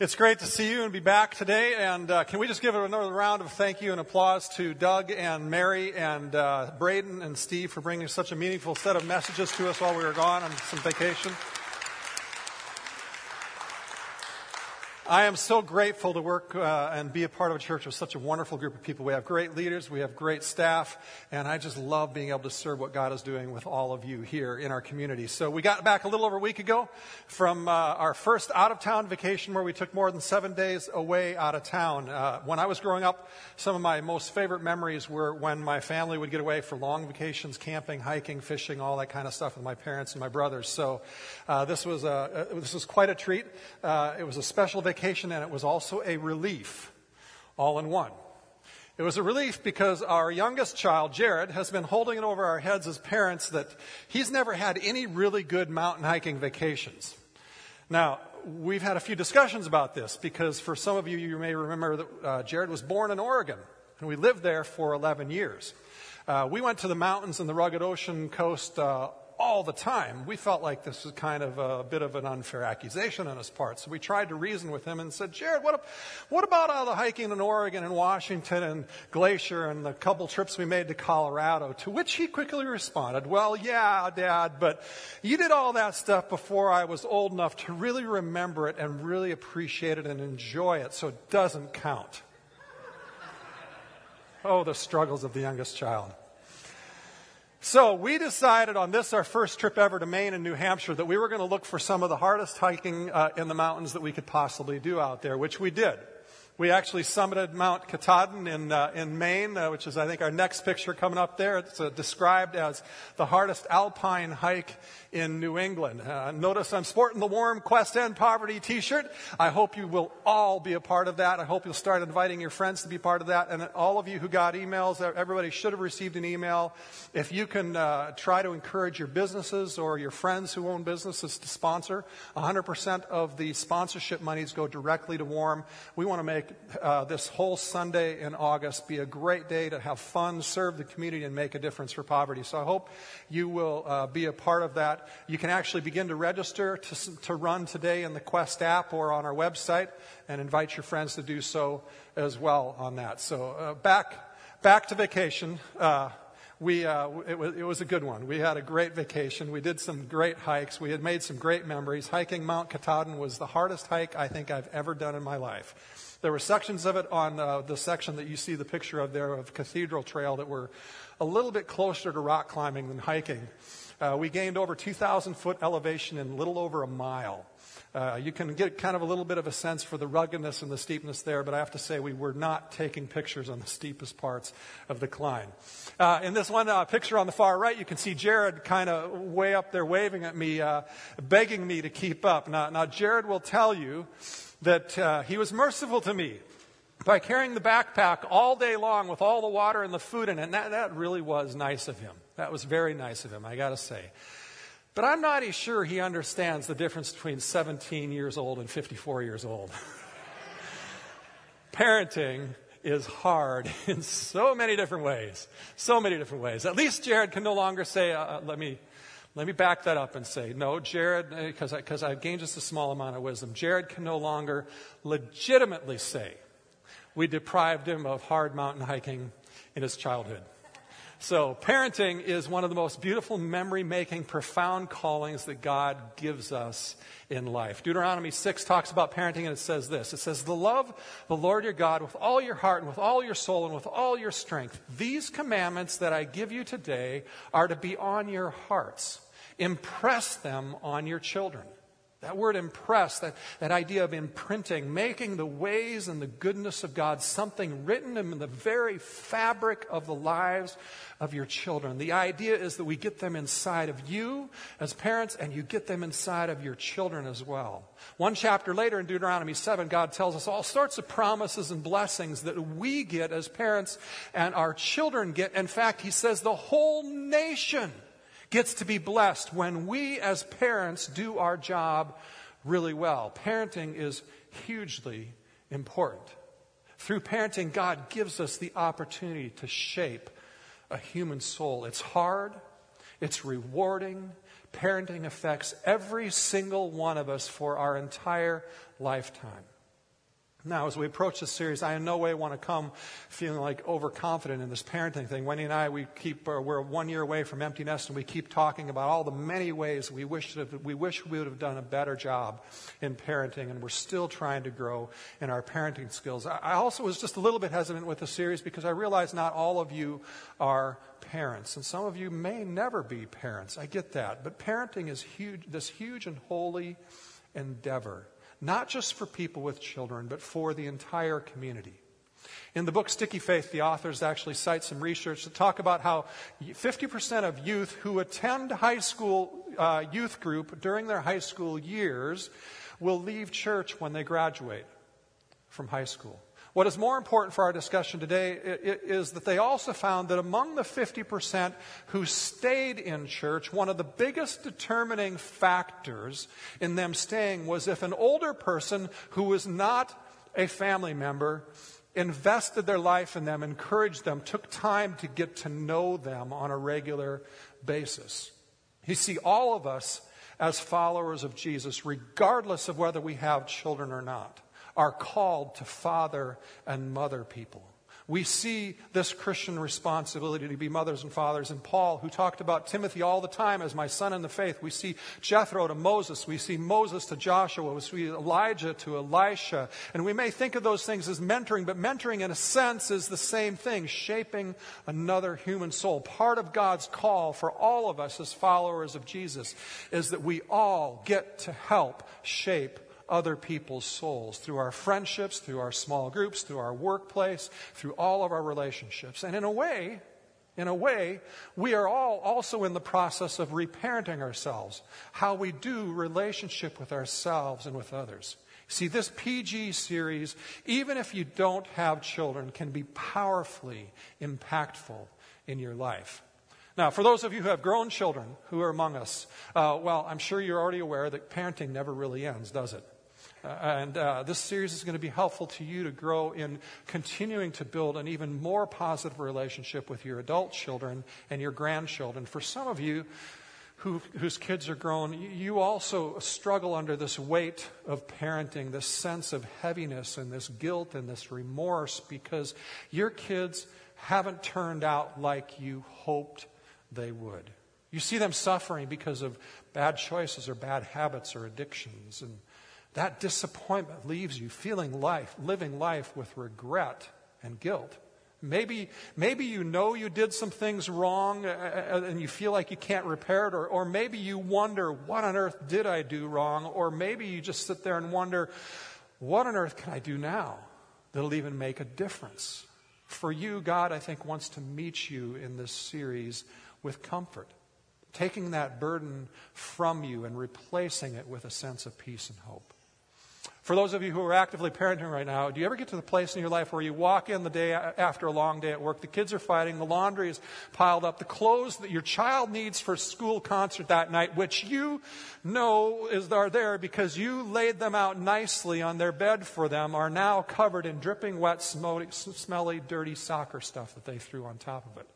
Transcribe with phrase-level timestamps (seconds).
[0.00, 1.74] It's great to see you and be back today.
[1.78, 5.12] And uh, can we just give another round of thank you and applause to Doug
[5.12, 9.52] and Mary and uh, Braden and Steve for bringing such a meaningful set of messages
[9.52, 11.30] to us while we were gone on some vacation.
[15.06, 17.94] I am so grateful to work uh, and be a part of a church with
[17.94, 19.04] such a wonderful group of people.
[19.04, 20.96] We have great leaders, we have great staff,
[21.30, 24.06] and I just love being able to serve what God is doing with all of
[24.06, 25.26] you here in our community.
[25.26, 26.88] So we got back a little over a week ago
[27.26, 30.88] from uh, our first out of town vacation where we took more than seven days
[30.90, 32.08] away out of town.
[32.08, 35.80] Uh, when I was growing up, some of my most favorite memories were when my
[35.80, 39.54] family would get away for long vacations, camping, hiking, fishing, all that kind of stuff
[39.54, 40.66] with my parents and my brothers.
[40.66, 41.02] So
[41.46, 43.44] uh, this was a, this was quite a treat.
[43.82, 46.92] Uh, it was a special vacation vacation and it was also a relief
[47.56, 48.12] all in one.
[48.96, 52.60] It was a relief because our youngest child, Jared, has been holding it over our
[52.60, 53.66] heads as parents that
[54.06, 57.16] he's never had any really good mountain hiking vacations.
[57.90, 61.56] Now, we've had a few discussions about this because for some of you, you may
[61.56, 63.58] remember that uh, Jared was born in Oregon
[63.98, 65.74] and we lived there for 11 years.
[66.28, 69.08] Uh, we went to the mountains and the rugged ocean coast uh,
[69.54, 70.26] all the time.
[70.26, 73.50] We felt like this was kind of a bit of an unfair accusation on his
[73.50, 73.78] part.
[73.78, 75.86] So we tried to reason with him and said, Jared, what,
[76.28, 80.58] what about all the hiking in Oregon and Washington and Glacier and the couple trips
[80.58, 81.72] we made to Colorado?
[81.84, 84.82] To which he quickly responded, Well, yeah, Dad, but
[85.22, 89.04] you did all that stuff before I was old enough to really remember it and
[89.04, 92.22] really appreciate it and enjoy it, so it doesn't count.
[94.44, 96.10] oh, the struggles of the youngest child.
[97.64, 101.06] So we decided on this, our first trip ever to Maine and New Hampshire, that
[101.06, 103.94] we were going to look for some of the hardest hiking uh, in the mountains
[103.94, 105.98] that we could possibly do out there, which we did.
[106.58, 110.30] We actually summited Mount Katahdin in, uh, in Maine, uh, which is, I think, our
[110.30, 111.56] next picture coming up there.
[111.56, 112.82] It's uh, described as
[113.16, 114.76] the hardest alpine hike
[115.14, 116.02] in New England.
[116.02, 119.10] Uh, notice I'm sporting the warm Quest End Poverty t-shirt.
[119.38, 121.38] I hope you will all be a part of that.
[121.38, 123.48] I hope you'll start inviting your friends to be part of that.
[123.48, 126.74] And all of you who got emails, everybody should have received an email.
[127.14, 131.38] If you can uh, try to encourage your businesses or your friends who own businesses
[131.38, 132.04] to sponsor,
[132.36, 135.64] 100% of the sponsorship monies go directly to Warm.
[135.94, 136.46] We want to make
[136.82, 140.84] uh, this whole Sunday in August be a great day to have fun, serve the
[140.84, 142.42] community, and make a difference for poverty.
[142.42, 142.90] So I hope
[143.30, 145.03] you will uh, be a part of that.
[145.26, 149.12] You can actually begin to register to, to run today in the Quest app or
[149.12, 149.88] on our website
[150.28, 151.82] and invite your friends to do so
[152.16, 153.20] as well on that.
[153.20, 154.14] So uh, back,
[154.62, 156.10] back to vacation uh,
[156.60, 158.26] we, uh, it, was, it was a good one.
[158.26, 159.50] We had a great vacation.
[159.50, 160.80] We did some great hikes.
[160.80, 162.08] We had made some great memories.
[162.08, 166.18] Hiking Mount Katahdin was the hardest hike I think I've ever done in my life.
[166.22, 169.12] There were sections of it on uh, the section that you see the picture of
[169.12, 170.70] there of Cathedral Trail that were
[171.20, 173.46] a little bit closer to rock climbing than hiking.
[174.04, 177.46] Uh, we gained over 2,000 foot elevation in a little over a mile.
[177.94, 180.60] Uh, you can get kind of a little bit of a sense for the ruggedness
[180.60, 183.60] and the steepness there, but I have to say we were not taking pictures on
[183.60, 184.52] the steepest parts
[184.90, 185.48] of the climb.
[185.98, 188.90] Uh, in this one uh, picture on the far right, you can see Jared kind
[188.90, 190.82] of way up there waving at me, uh,
[191.22, 192.46] begging me to keep up.
[192.46, 194.06] Now, now Jared will tell you
[194.60, 196.40] that uh, he was merciful to me
[197.04, 200.38] by carrying the backpack all day long with all the water and the food in
[200.38, 200.44] it.
[200.44, 202.12] And that, that really was nice of him.
[202.36, 204.10] That was very nice of him, I got to say.
[204.94, 209.22] But I'm not even sure he understands the difference between 17 years old and 54
[209.22, 209.70] years old.
[211.72, 212.48] Parenting
[212.84, 215.48] is hard in so many different ways.
[215.76, 216.64] So many different ways.
[216.64, 218.78] At least Jared can no longer say, uh, uh let me
[219.36, 222.60] let me back that up and say, no, Jared, because cause I've gained just a
[222.60, 224.64] small amount of wisdom, Jared can no longer
[225.02, 226.34] legitimately say
[227.14, 229.32] we deprived him of hard mountain hiking
[229.74, 230.42] in his childhood.
[231.20, 236.52] So, parenting is one of the most beautiful, memory making, profound callings that God gives
[236.52, 236.96] us
[237.30, 237.82] in life.
[237.82, 240.92] Deuteronomy 6 talks about parenting and it says this It says, The love
[241.28, 243.86] the Lord your God with all your heart and with all your soul and with
[243.86, 244.78] all your strength.
[244.98, 247.24] These commandments that I give you today
[247.54, 249.20] are to be on your hearts.
[249.58, 251.64] Impress them on your children.
[252.24, 256.94] That word impress, that, that idea of imprinting, making the ways and the goodness of
[256.94, 260.74] God something written in the very fabric of the lives
[261.20, 261.98] of your children.
[261.98, 264.48] The idea is that we get them inside of you
[264.80, 267.84] as parents, and you get them inside of your children as well.
[268.16, 272.44] One chapter later in Deuteronomy 7, God tells us all sorts of promises and blessings
[272.44, 273.98] that we get as parents
[274.32, 275.54] and our children get.
[275.54, 277.92] In fact, He says the whole nation
[278.54, 282.16] gets to be blessed when we as parents do our job
[282.64, 283.32] really well.
[283.44, 284.22] Parenting is
[284.64, 285.32] hugely
[285.72, 286.22] important.
[286.98, 290.30] Through parenting, God gives us the opportunity to shape
[290.88, 291.84] a human soul.
[291.84, 292.52] It's hard,
[293.20, 294.30] it's rewarding.
[294.72, 298.62] Parenting affects every single one of us for our entire
[299.00, 299.64] lifetime.
[300.66, 302.92] Now, as we approach this series, I in no way want to come
[303.28, 305.44] feeling like overconfident in this parenting thing.
[305.44, 308.24] Wendy and I, we keep, uh, we're one year away from empty nest, and we
[308.24, 311.76] keep talking about all the many ways we wish, we wish we would have done
[311.76, 312.62] a better job
[313.02, 315.10] in parenting, and we're still trying to grow
[315.42, 316.46] in our parenting skills.
[316.46, 319.52] I also was just a little bit hesitant with the series because I realize not
[319.52, 320.22] all of you
[320.58, 323.76] are parents, and some of you may never be parents.
[323.76, 324.42] I get that.
[324.42, 326.96] But parenting is huge, this huge and holy
[327.54, 328.28] endeavor
[328.60, 331.94] not just for people with children, but for the entire community.
[332.74, 336.24] In the book Sticky Faith, the authors actually cite some research to talk about how
[336.62, 342.50] 50% of youth who attend high school uh, youth group during their high school years
[343.00, 344.86] will leave church when they graduate
[345.68, 346.40] from high school.
[346.74, 350.74] What is more important for our discussion today is that they also found that among
[350.74, 351.72] the 50%
[352.06, 356.48] who stayed in church, one of the biggest determining factors
[356.80, 360.20] in them staying was if an older person who was not
[360.56, 361.62] a family member
[362.16, 366.72] invested their life in them, encouraged them, took time to get to know them on
[366.72, 367.42] a regular
[367.84, 368.50] basis.
[369.06, 370.22] You see, all of us
[370.58, 374.60] as followers of Jesus, regardless of whether we have children or not,
[374.96, 377.82] are called to father and mother people.
[378.26, 382.86] We see this Christian responsibility to be mothers and fathers in Paul, who talked about
[382.86, 384.80] Timothy all the time as my son in the faith.
[384.80, 386.46] We see Jethro to Moses.
[386.46, 387.92] We see Moses to Joshua.
[387.92, 389.90] We see Elijah to Elisha.
[390.14, 393.28] And we may think of those things as mentoring, but mentoring in a sense is
[393.28, 394.74] the same thing, shaping
[395.06, 396.22] another human soul.
[396.22, 399.74] Part of God's call for all of us as followers of Jesus
[400.10, 405.80] is that we all get to help shape other people's souls through our friendships, through
[405.80, 409.44] our small groups, through our workplace, through all of our relationships.
[409.44, 410.20] And in a way,
[410.76, 411.40] in a way,
[411.76, 417.12] we are all also in the process of reparenting ourselves, how we do relationship with
[417.12, 418.56] ourselves and with others.
[418.88, 424.12] See, this PG series, even if you don't have children, can be powerfully
[424.42, 425.26] impactful
[425.66, 426.42] in your life.
[426.96, 430.26] Now, for those of you who have grown children who are among us, uh, well,
[430.28, 433.04] I'm sure you're already aware that parenting never really ends, does it?
[433.64, 437.72] And uh, this series is going to be helpful to you to grow in continuing
[437.72, 442.44] to build an even more positive relationship with your adult children and your grandchildren.
[442.44, 443.24] For some of you,
[443.96, 449.54] who, whose kids are grown, you also struggle under this weight of parenting, this sense
[449.54, 452.74] of heaviness and this guilt and this remorse because
[453.10, 453.86] your kids
[454.16, 456.66] haven't turned out like you hoped
[457.12, 457.70] they would.
[458.10, 459.58] You see them suffering because of
[459.94, 462.42] bad choices or bad habits or addictions.
[462.42, 462.58] And
[463.14, 467.28] that disappointment leaves you feeling life, living life with regret
[467.62, 468.16] and guilt.
[468.60, 472.90] Maybe, maybe you know you did some things wrong uh, uh, and you feel like
[472.90, 476.46] you can't repair it, or, or maybe you wonder, what on earth did I do
[476.46, 476.86] wrong?
[476.86, 478.70] Or maybe you just sit there and wonder,
[479.38, 480.78] what on earth can I do now
[481.32, 482.86] that'll even make a difference?
[483.26, 486.64] For you, God, I think, wants to meet you in this series
[487.02, 487.68] with comfort,
[488.32, 492.94] taking that burden from you and replacing it with a sense of peace and hope.
[493.84, 496.16] For those of you who are actively parenting right now, do you ever get to
[496.16, 498.92] the place in your life where you walk in the day after a long day
[498.92, 500.58] at work, the kids are fighting, the laundry is
[500.94, 505.20] piled up, the clothes that your child needs for school concert that night, which you
[505.62, 510.14] know is are there because you laid them out nicely on their bed for them,
[510.14, 515.04] are now covered in dripping wet, smelly, dirty soccer stuff that they threw on top
[515.14, 515.28] of it.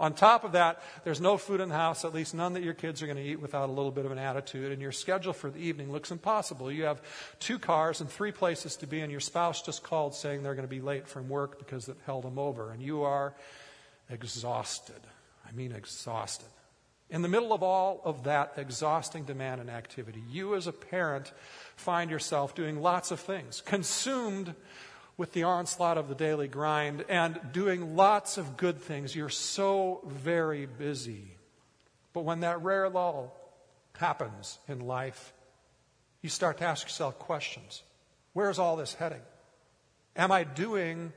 [0.00, 2.72] On top of that, there's no food in the house, at least none that your
[2.72, 5.34] kids are going to eat without a little bit of an attitude, and your schedule
[5.34, 6.72] for the evening looks impossible.
[6.72, 7.02] You have
[7.40, 10.66] two cars and three places to be, and your spouse just called saying they're going
[10.66, 13.34] to be late from work because it held them over, and you are
[14.08, 15.00] exhausted.
[15.46, 16.48] I mean, exhausted.
[17.10, 21.30] In the middle of all of that exhausting demand and activity, you as a parent
[21.76, 24.54] find yourself doing lots of things, consumed
[25.16, 29.14] with the onslaught of the daily grind and doing lots of good things.
[29.14, 31.36] You're so very busy.
[32.12, 33.34] But when that rare lull
[33.96, 35.32] happens in life,
[36.22, 37.82] You start to ask yourself questions.
[38.32, 39.20] Where's all this heading?
[40.16, 41.12] Am I doing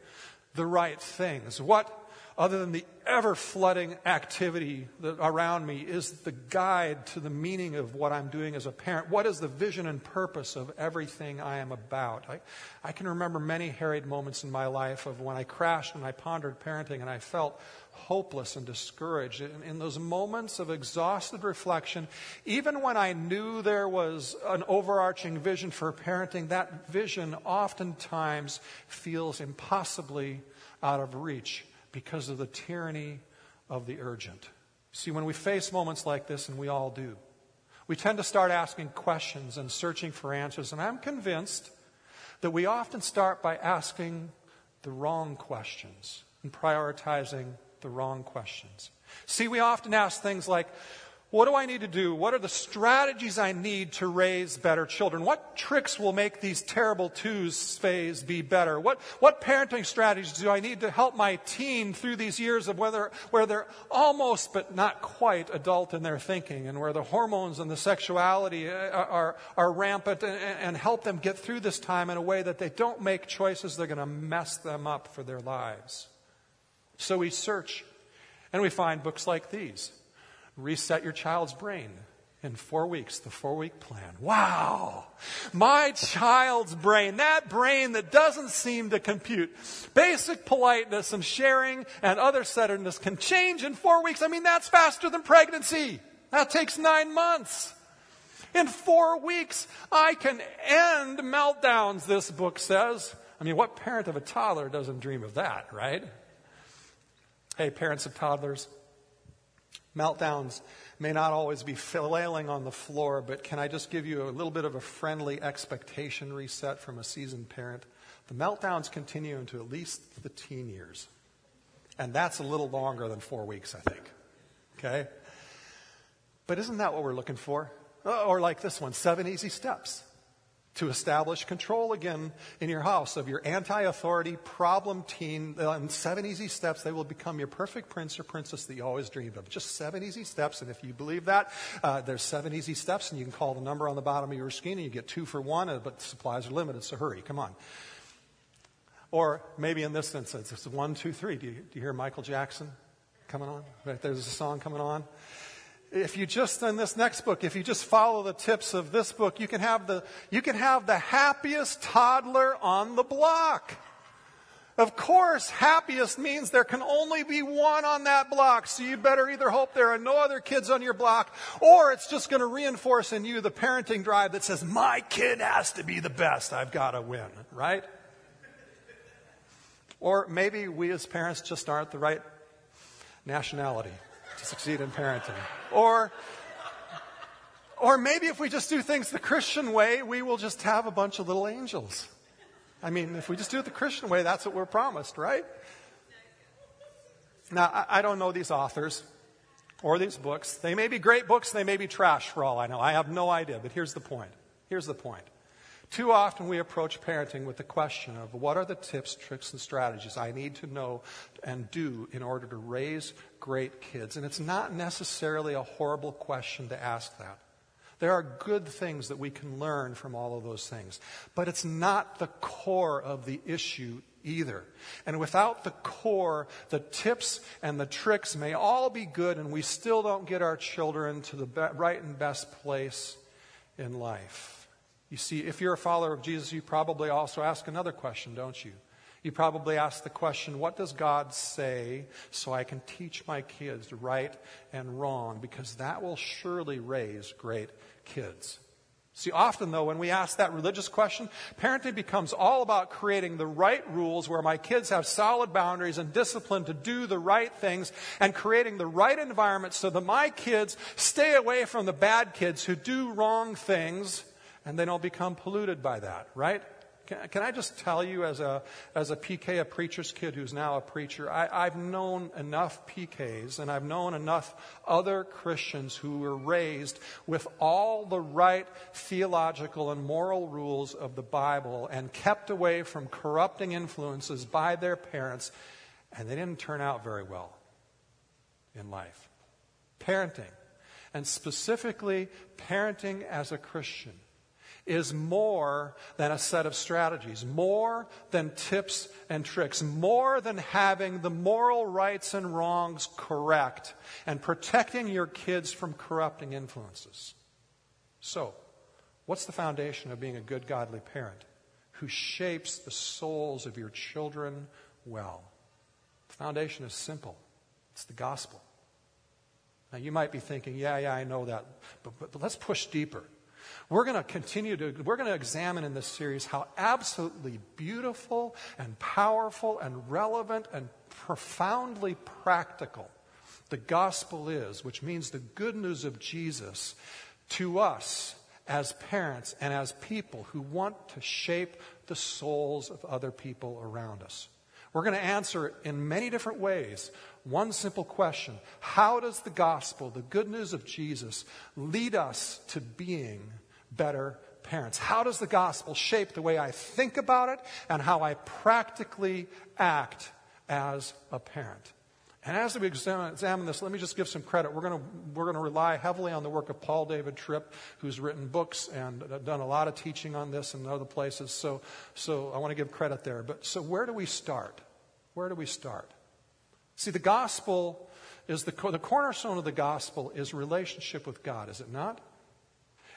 [0.55, 1.61] the right things?
[1.61, 2.04] What
[2.37, 4.87] other than the ever flooding activity
[5.19, 9.09] around me is the guide to the meaning of what I'm doing as a parent.
[9.09, 12.25] What is the vision and purpose of everything I am about?
[12.29, 12.41] I,
[12.83, 16.11] I can remember many harried moments in my life of when I crashed and I
[16.11, 17.59] pondered parenting and I felt
[17.91, 19.39] hopeless and discouraged.
[19.39, 22.07] In, in those moments of exhausted reflection,
[22.43, 29.39] even when I knew there was an overarching vision for parenting, that vision oftentimes feels
[29.39, 30.41] impossibly
[30.83, 31.63] out of reach
[31.95, 33.21] because of the tyranny
[33.69, 34.49] of the urgent.
[34.91, 37.15] See, when we face moments like this, and we all do,
[37.87, 40.73] we tend to start asking questions and searching for answers.
[40.73, 41.71] And I'm convinced
[42.41, 44.29] that we often start by asking
[44.81, 48.91] the wrong questions and prioritizing the wrong questions.
[49.25, 50.67] See, we often ask things like,
[51.32, 52.13] what do I need to do?
[52.13, 55.25] What are the strategies I need to raise better children?
[55.25, 58.79] What tricks will make these terrible twos phase be better?
[58.79, 62.77] What, what parenting strategies do I need to help my teen through these years of
[62.77, 67.60] whether, where they're almost but not quite adult in their thinking and where the hormones
[67.60, 71.79] and the sexuality are, uh, are, are rampant and, and help them get through this
[71.79, 74.86] time in a way that they don't make choices that are going to mess them
[74.86, 76.08] up for their lives?
[76.98, 77.84] So we search
[78.53, 79.91] and we find books like these
[80.57, 81.89] reset your child's brain
[82.45, 84.13] in four weeks, the four week plan.
[84.19, 85.05] Wow!
[85.51, 89.55] My child's brain, that brain that doesn't seem to compute.
[89.95, 94.21] Basic politeness and sharing and other centeredness can change in four weeks.
[94.21, 96.00] I mean, that's faster than pregnancy.
[96.29, 97.74] That takes nine months.
[98.53, 103.13] In four weeks, I can end meltdowns, this book says.
[103.41, 106.03] I mean, what parent of a toddler doesn't dream of that, right?
[107.57, 108.67] Hey, parents of toddlers,
[109.96, 110.62] Meltdowns
[111.00, 114.32] may not always be flailing on the floor, but can I just give you a
[114.32, 117.84] little bit of a friendly expectation reset from a seasoned parent?
[118.27, 121.08] The meltdowns continue into at least the teen years.
[121.98, 124.12] And that's a little longer than four weeks, I think.
[124.77, 125.08] Okay?
[126.48, 127.72] But isn't that what we're looking for?
[128.03, 130.03] Or like this one, seven easy steps
[130.75, 135.55] to establish control again in your house of your anti authority problem teen.
[135.60, 139.10] In seven easy steps, they will become your perfect prince or princess that you always
[139.10, 139.48] dreamed of.
[139.50, 140.62] Just seven easy steps.
[140.62, 141.51] And if you believe that,
[141.82, 144.38] uh, there's seven easy steps, and you can call the number on the bottom of
[144.38, 147.22] your screen, and you get two for one, uh, but supplies are limited, so hurry.
[147.22, 147.55] Come on.
[149.12, 151.38] Or maybe in this instance, it's one, two, three.
[151.38, 152.70] Do you, do you hear Michael Jackson
[153.29, 153.63] coming on?
[153.86, 155.05] Right, there's a song coming on
[155.95, 159.11] if you just in this next book, if you just follow the tips of this
[159.11, 163.73] book, you can have the, you can have the happiest toddler on the block.
[164.77, 169.29] Of course, happiest means there can only be one on that block, so you better
[169.29, 172.45] either hope there are no other kids on your block, or it's just going to
[172.45, 176.51] reinforce in you the parenting drive that says, my kid has to be the best,
[176.51, 177.85] I've got to win, right?
[180.01, 182.21] Or maybe we as parents just aren't the right
[183.25, 183.91] nationality
[184.37, 185.35] to succeed in parenting.
[185.71, 186.11] Or,
[187.77, 190.91] or maybe if we just do things the Christian way, we will just have a
[190.91, 192.07] bunch of little angels.
[192.83, 195.45] I mean, if we just do it the Christian way, that's what we're promised, right?
[197.51, 199.03] Now, I, I don't know these authors
[199.83, 200.55] or these books.
[200.55, 202.79] They may be great books, they may be trash for all I know.
[202.79, 204.31] I have no idea, but here's the point.
[204.69, 205.23] Here's the point.
[205.91, 209.61] Too often we approach parenting with the question of what are the tips, tricks, and
[209.61, 211.03] strategies I need to know
[211.43, 214.17] and do in order to raise great kids?
[214.17, 217.39] And it's not necessarily a horrible question to ask that.
[217.99, 220.99] There are good things that we can learn from all of those things.
[221.33, 224.65] But it's not the core of the issue either.
[225.05, 229.61] And without the core, the tips and the tricks may all be good, and we
[229.61, 233.15] still don't get our children to the right and best place
[233.77, 234.64] in life.
[235.09, 238.63] You see, if you're a follower of Jesus, you probably also ask another question, don't
[238.65, 238.74] you?
[239.24, 243.91] You probably ask the question, what does God say so I can teach my kids
[243.91, 244.33] right
[244.71, 245.39] and wrong?
[245.41, 247.69] Because that will surely raise great
[248.05, 248.59] kids.
[249.17, 253.47] See, often though, when we ask that religious question, parenting becomes all about creating the
[253.47, 257.93] right rules where my kids have solid boundaries and discipline to do the right things
[258.19, 262.65] and creating the right environment so that my kids stay away from the bad kids
[262.65, 264.25] who do wrong things
[264.65, 266.62] and they don't become polluted by that, right?
[267.05, 268.63] Can, can I just tell you, as a,
[268.95, 273.60] as a PK, a preacher's kid who's now a preacher, I, I've known enough PKs
[273.60, 274.55] and I've known enough
[274.88, 281.22] other Christians who were raised with all the right theological and moral rules of the
[281.22, 285.51] Bible and kept away from corrupting influences by their parents,
[286.17, 287.55] and they didn't turn out very well
[288.74, 289.29] in life.
[290.00, 290.43] Parenting,
[291.13, 294.13] and specifically parenting as a Christian
[294.85, 301.21] is more than a set of strategies, more than tips and tricks, more than having
[301.21, 303.95] the moral rights and wrongs correct
[304.27, 307.33] and protecting your kids from corrupting influences.
[308.19, 308.53] So,
[309.25, 311.45] what's the foundation of being a good, godly parent
[311.93, 314.67] who shapes the souls of your children
[315.05, 315.43] well?
[316.27, 317.37] The foundation is simple
[317.93, 318.61] it's the gospel.
[319.91, 321.65] Now, you might be thinking, yeah, yeah, I know that,
[322.03, 323.23] but, but, but let's push deeper.
[323.89, 328.55] We're going to continue to, we're going to examine in this series how absolutely beautiful
[328.79, 333.09] and powerful and relevant and profoundly practical
[333.69, 336.95] the gospel is, which means the good news of Jesus
[337.49, 338.35] to us
[338.67, 341.77] as parents and as people who want to shape
[342.07, 344.47] the souls of other people around us.
[344.93, 347.11] We're going to answer in many different ways
[347.43, 352.81] one simple question How does the gospel, the good news of Jesus, lead us to
[352.81, 353.51] being
[353.95, 354.97] better parents?
[354.97, 357.59] How does the gospel shape the way I think about it
[357.89, 359.47] and how I practically
[359.77, 360.31] act
[360.67, 361.93] as a parent?
[362.47, 364.71] And as we examine, this, let me just give some credit.
[364.71, 368.19] We're going, to, we're to rely heavily on the work of Paul David Tripp, who's
[368.19, 371.49] written books and uh, done a lot of teaching on this and other places.
[371.49, 371.81] So,
[372.13, 373.41] so I want to give credit there.
[373.41, 374.79] But so where do we start?
[375.33, 376.11] Where do we start?
[376.95, 378.07] See, the gospel
[378.47, 382.21] is the, the cornerstone of the gospel is relationship with God, is it not?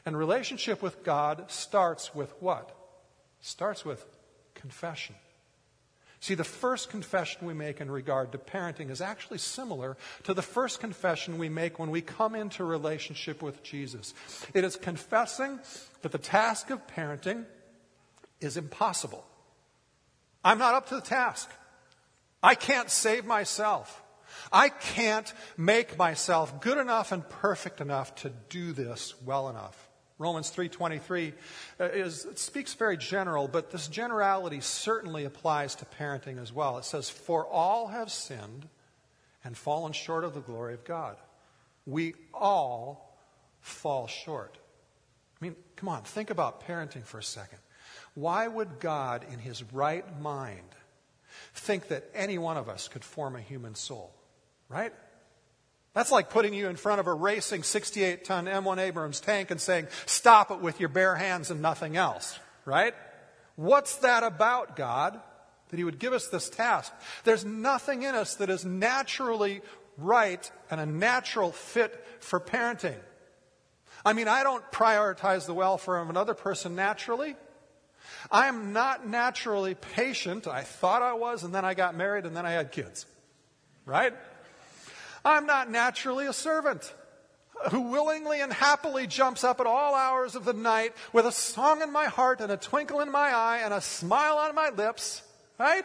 [0.04, 2.74] And relationship with God starts with what?
[3.40, 4.04] Starts with
[4.54, 5.14] confession.
[6.20, 10.42] See, the first confession we make in regard to parenting is actually similar to the
[10.42, 14.14] first confession we make when we come into relationship with Jesus.
[14.52, 15.60] It is confessing
[16.02, 17.44] that the task of parenting
[18.40, 19.24] is impossible.
[20.44, 21.50] I'm not up to the task.
[22.42, 24.02] I can't save myself.
[24.52, 29.87] I can't make myself good enough and perfect enough to do this well enough.
[30.18, 31.32] Romans 3:23
[31.78, 36.78] uh, is speaks very general, but this generality certainly applies to parenting as well.
[36.78, 38.68] It says, "For all have sinned
[39.44, 41.16] and fallen short of the glory of God."
[41.86, 43.16] We all
[43.60, 44.58] fall short.
[45.40, 47.60] I mean, come on, think about parenting for a second.
[48.14, 50.74] Why would God in his right mind
[51.54, 54.12] think that any one of us could form a human soul?
[54.68, 54.92] Right?
[55.94, 59.60] That's like putting you in front of a racing 68 ton M1 Abrams tank and
[59.60, 62.94] saying, stop it with your bare hands and nothing else, right?
[63.56, 65.20] What's that about, God,
[65.68, 66.92] that He would give us this task?
[67.24, 69.62] There's nothing in us that is naturally
[69.96, 72.98] right and a natural fit for parenting.
[74.04, 77.34] I mean, I don't prioritize the welfare of another person naturally.
[78.30, 80.46] I am not naturally patient.
[80.46, 83.06] I thought I was, and then I got married, and then I had kids.
[83.84, 84.14] Right?
[85.28, 86.94] I'm not naturally a servant
[87.70, 91.82] who willingly and happily jumps up at all hours of the night with a song
[91.82, 95.22] in my heart and a twinkle in my eye and a smile on my lips,
[95.58, 95.84] right?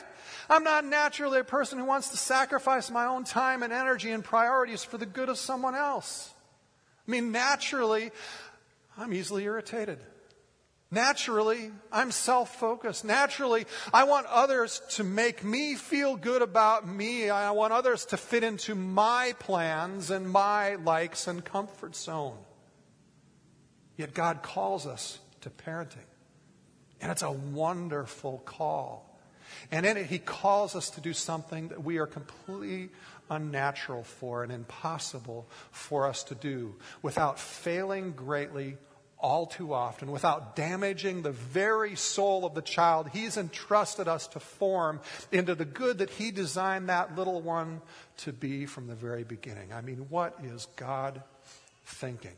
[0.49, 4.23] I'm not naturally a person who wants to sacrifice my own time and energy and
[4.23, 6.33] priorities for the good of someone else.
[7.05, 8.11] I mean, naturally,
[8.97, 9.99] I'm easily irritated.
[10.93, 13.03] Naturally, I'm self focused.
[13.03, 17.31] Naturally, I want others to make me feel good about me.
[17.31, 22.37] I want others to fit into my plans and my likes and comfort zone.
[23.97, 25.97] Yet God calls us to parenting.
[27.01, 29.19] And it's a wonderful call.
[29.71, 32.91] And in it, He calls us to do something that we are completely
[33.31, 38.77] unnatural for and impossible for us to do without failing greatly
[39.23, 44.39] all too often without damaging the very soul of the child he's entrusted us to
[44.39, 44.99] form
[45.31, 47.81] into the good that he designed that little one
[48.17, 49.71] to be from the very beginning.
[49.71, 51.23] I mean, what is God
[51.85, 52.35] thinking?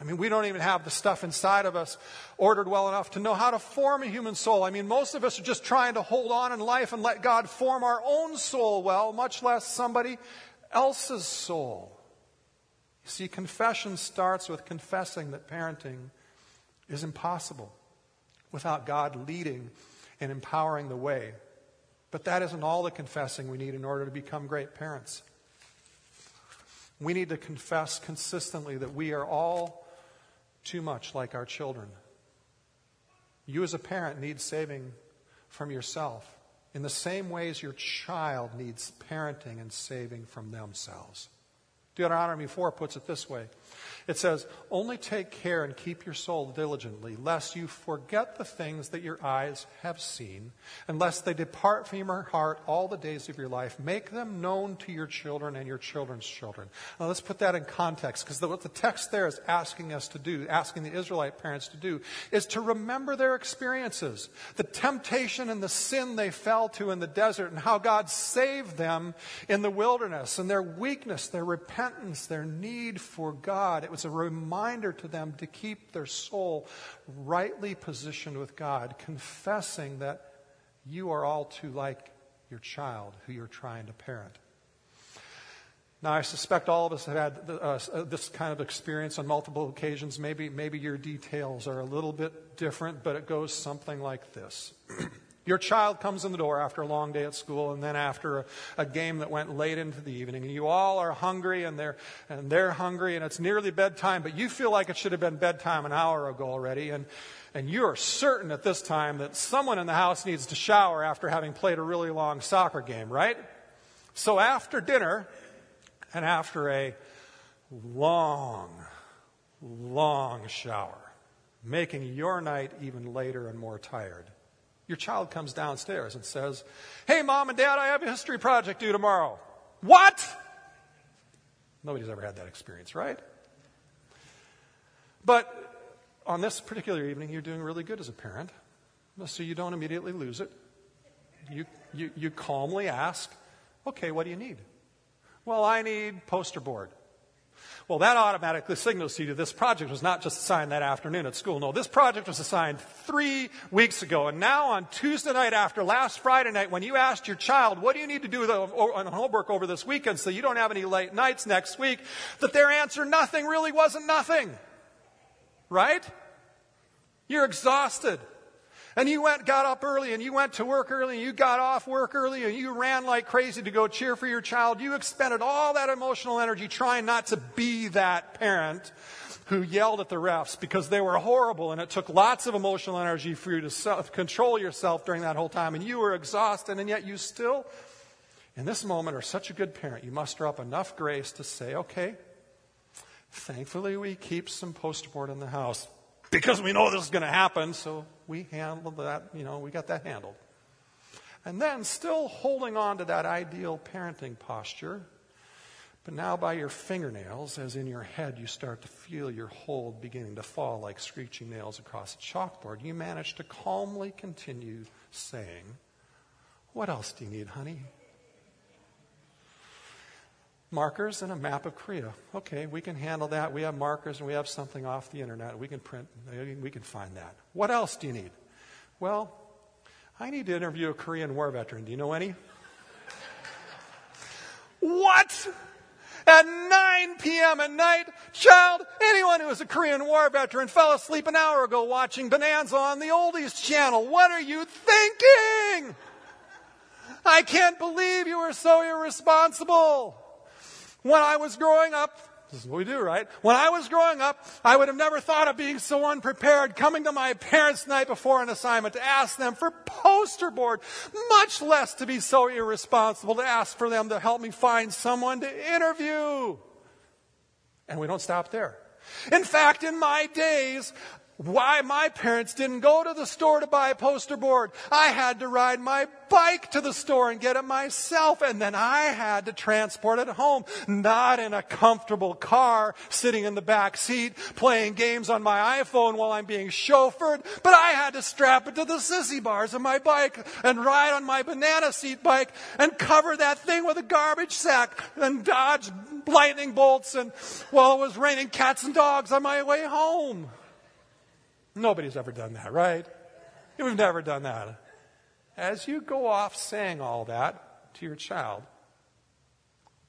[0.00, 1.98] I mean, we don't even have the stuff inside of us
[2.38, 4.62] ordered well enough to know how to form a human soul.
[4.62, 7.22] I mean, most of us are just trying to hold on in life and let
[7.22, 10.16] God form our own soul well, much less somebody
[10.72, 11.99] else's soul.
[13.04, 16.10] See, confession starts with confessing that parenting
[16.88, 17.72] is impossible
[18.52, 19.70] without God leading
[20.20, 21.32] and empowering the way.
[22.10, 25.22] But that isn't all the confessing we need in order to become great parents.
[27.00, 29.86] We need to confess consistently that we are all
[30.64, 31.88] too much like our children.
[33.46, 34.92] You, as a parent, need saving
[35.48, 36.26] from yourself
[36.74, 41.28] in the same ways your child needs parenting and saving from themselves.
[42.00, 43.44] Deuteronomy 4 puts it this way
[44.06, 48.90] it says, Only take care and keep your soul diligently, lest you forget the things
[48.90, 50.52] that your eyes have seen,
[50.88, 53.78] and lest they depart from your heart all the days of your life.
[53.78, 56.68] Make them known to your children and your children's children.
[56.98, 60.18] Now let's put that in context, because what the text there is asking us to
[60.18, 62.00] do, asking the Israelite parents to do,
[62.32, 67.06] is to remember their experiences, the temptation and the sin they fell to in the
[67.06, 69.14] desert, and how God saved them
[69.48, 73.59] in the wilderness, and their weakness, their repentance, their need for God.
[73.84, 76.66] It was a reminder to them to keep their soul
[77.06, 80.32] rightly positioned with God, confessing that
[80.86, 82.10] you are all too like
[82.50, 84.36] your child who you're trying to parent.
[86.02, 89.26] Now, I suspect all of us have had uh, uh, this kind of experience on
[89.26, 90.18] multiple occasions.
[90.18, 94.72] Maybe, maybe your details are a little bit different, but it goes something like this.
[95.46, 98.40] Your child comes in the door after a long day at school and then after
[98.40, 98.44] a,
[98.78, 101.96] a, game that went late into the evening, and you all are hungry and they're,
[102.28, 105.36] and they're hungry, and it's nearly bedtime, but you feel like it should have been
[105.36, 107.06] bedtime an hour ago already, and,
[107.54, 111.30] and you're certain at this time that someone in the house needs to shower after
[111.30, 113.38] having played a really long soccer game, right?
[114.12, 115.26] So after dinner,
[116.12, 116.94] and after a
[117.70, 118.68] long,
[119.62, 121.12] long shower,
[121.64, 124.26] making your night even later and more tired
[124.90, 126.64] your child comes downstairs and says,
[127.06, 129.38] Hey, mom and dad, I have a history project due tomorrow.
[129.82, 130.28] What?
[131.84, 133.16] Nobody's ever had that experience, right?
[135.24, 135.48] But
[136.26, 138.50] on this particular evening, you're doing really good as a parent,
[139.26, 140.50] so you don't immediately lose it.
[141.52, 143.32] You, you, you calmly ask,
[143.86, 144.58] Okay, what do you need?
[145.44, 146.90] Well, I need poster board.
[147.90, 151.34] Well, that automatically signals to you this project was not just assigned that afternoon at
[151.34, 151.58] school.
[151.58, 154.28] No, this project was assigned three weeks ago.
[154.28, 157.96] And now on Tuesday night after last Friday night, when you asked your child, what
[157.96, 160.84] do you need to do on homework over this weekend so you don't have any
[160.84, 161.98] late nights next week,
[162.38, 164.56] that their answer, nothing, really wasn't nothing.
[165.68, 166.08] Right?
[167.26, 168.20] You're exhausted.
[168.96, 171.60] And you went, got up early and you went to work early and you got
[171.60, 174.80] off work early and you ran like crazy to go cheer for your child.
[174.80, 178.90] You expended all that emotional energy trying not to be that parent
[179.46, 182.98] who yelled at the refs because they were horrible and it took lots of emotional
[182.98, 186.78] energy for you to self- control yourself during that whole time and you were exhausted
[186.78, 187.66] and yet you still,
[188.56, 190.04] in this moment, are such a good parent.
[190.04, 192.14] You muster up enough grace to say, okay,
[193.30, 195.86] thankfully we keep some poster board in the house
[196.30, 199.70] because we know this is going to happen, so we handled that, you know, we
[199.70, 200.34] got that handled.
[201.44, 205.00] And then, still holding on to that ideal parenting posture,
[206.04, 210.00] but now by your fingernails, as in your head you start to feel your hold
[210.00, 215.64] beginning to fall like screeching nails across a chalkboard, you manage to calmly continue saying,
[216.72, 217.82] What else do you need, honey?
[220.70, 222.12] Markers and a map of Korea.
[222.34, 223.52] Okay, we can handle that.
[223.52, 225.58] We have markers and we have something off the internet.
[225.58, 226.08] We can print,
[226.60, 227.34] we can find that.
[227.52, 228.30] What else do you need?
[229.00, 229.34] Well,
[230.18, 231.84] I need to interview a Korean War veteran.
[231.84, 232.34] Do you know any?
[234.80, 235.48] what?
[236.26, 237.60] At 9 p.m.
[237.60, 241.84] at night, child, anyone who is a Korean War veteran fell asleep an hour ago
[241.84, 244.06] watching Bonanza on the Oldies channel.
[244.06, 245.96] What are you thinking?
[247.24, 250.16] I can't believe you are so irresponsible.
[251.02, 252.18] When I was growing up,
[252.50, 253.28] this is what we do, right?
[253.42, 257.04] When I was growing up, I would have never thought of being so unprepared, coming
[257.04, 260.80] to my parents' night before an assignment to ask them for poster board,
[261.28, 265.40] much less to be so irresponsible to ask for them to help me find someone
[265.40, 266.56] to interview.
[267.88, 268.76] And we don't stop there.
[269.30, 270.92] In fact, in my days,
[271.42, 274.72] why my parents didn't go to the store to buy a poster board.
[274.92, 278.74] I had to ride my bike to the store and get it myself, and then
[278.74, 283.96] I had to transport it home, not in a comfortable car sitting in the back
[283.96, 288.68] seat playing games on my iPhone while I'm being chauffeured, but I had to strap
[288.68, 292.52] it to the sissy bars of my bike and ride on my banana seat bike
[292.78, 295.90] and cover that thing with a garbage sack and dodge
[296.26, 297.32] lightning bolts and
[297.70, 300.50] while it was raining cats and dogs on my way home.
[301.74, 303.06] Nobody's ever done that, right?
[303.78, 304.80] We've never done that.
[305.56, 308.62] As you go off saying all that to your child,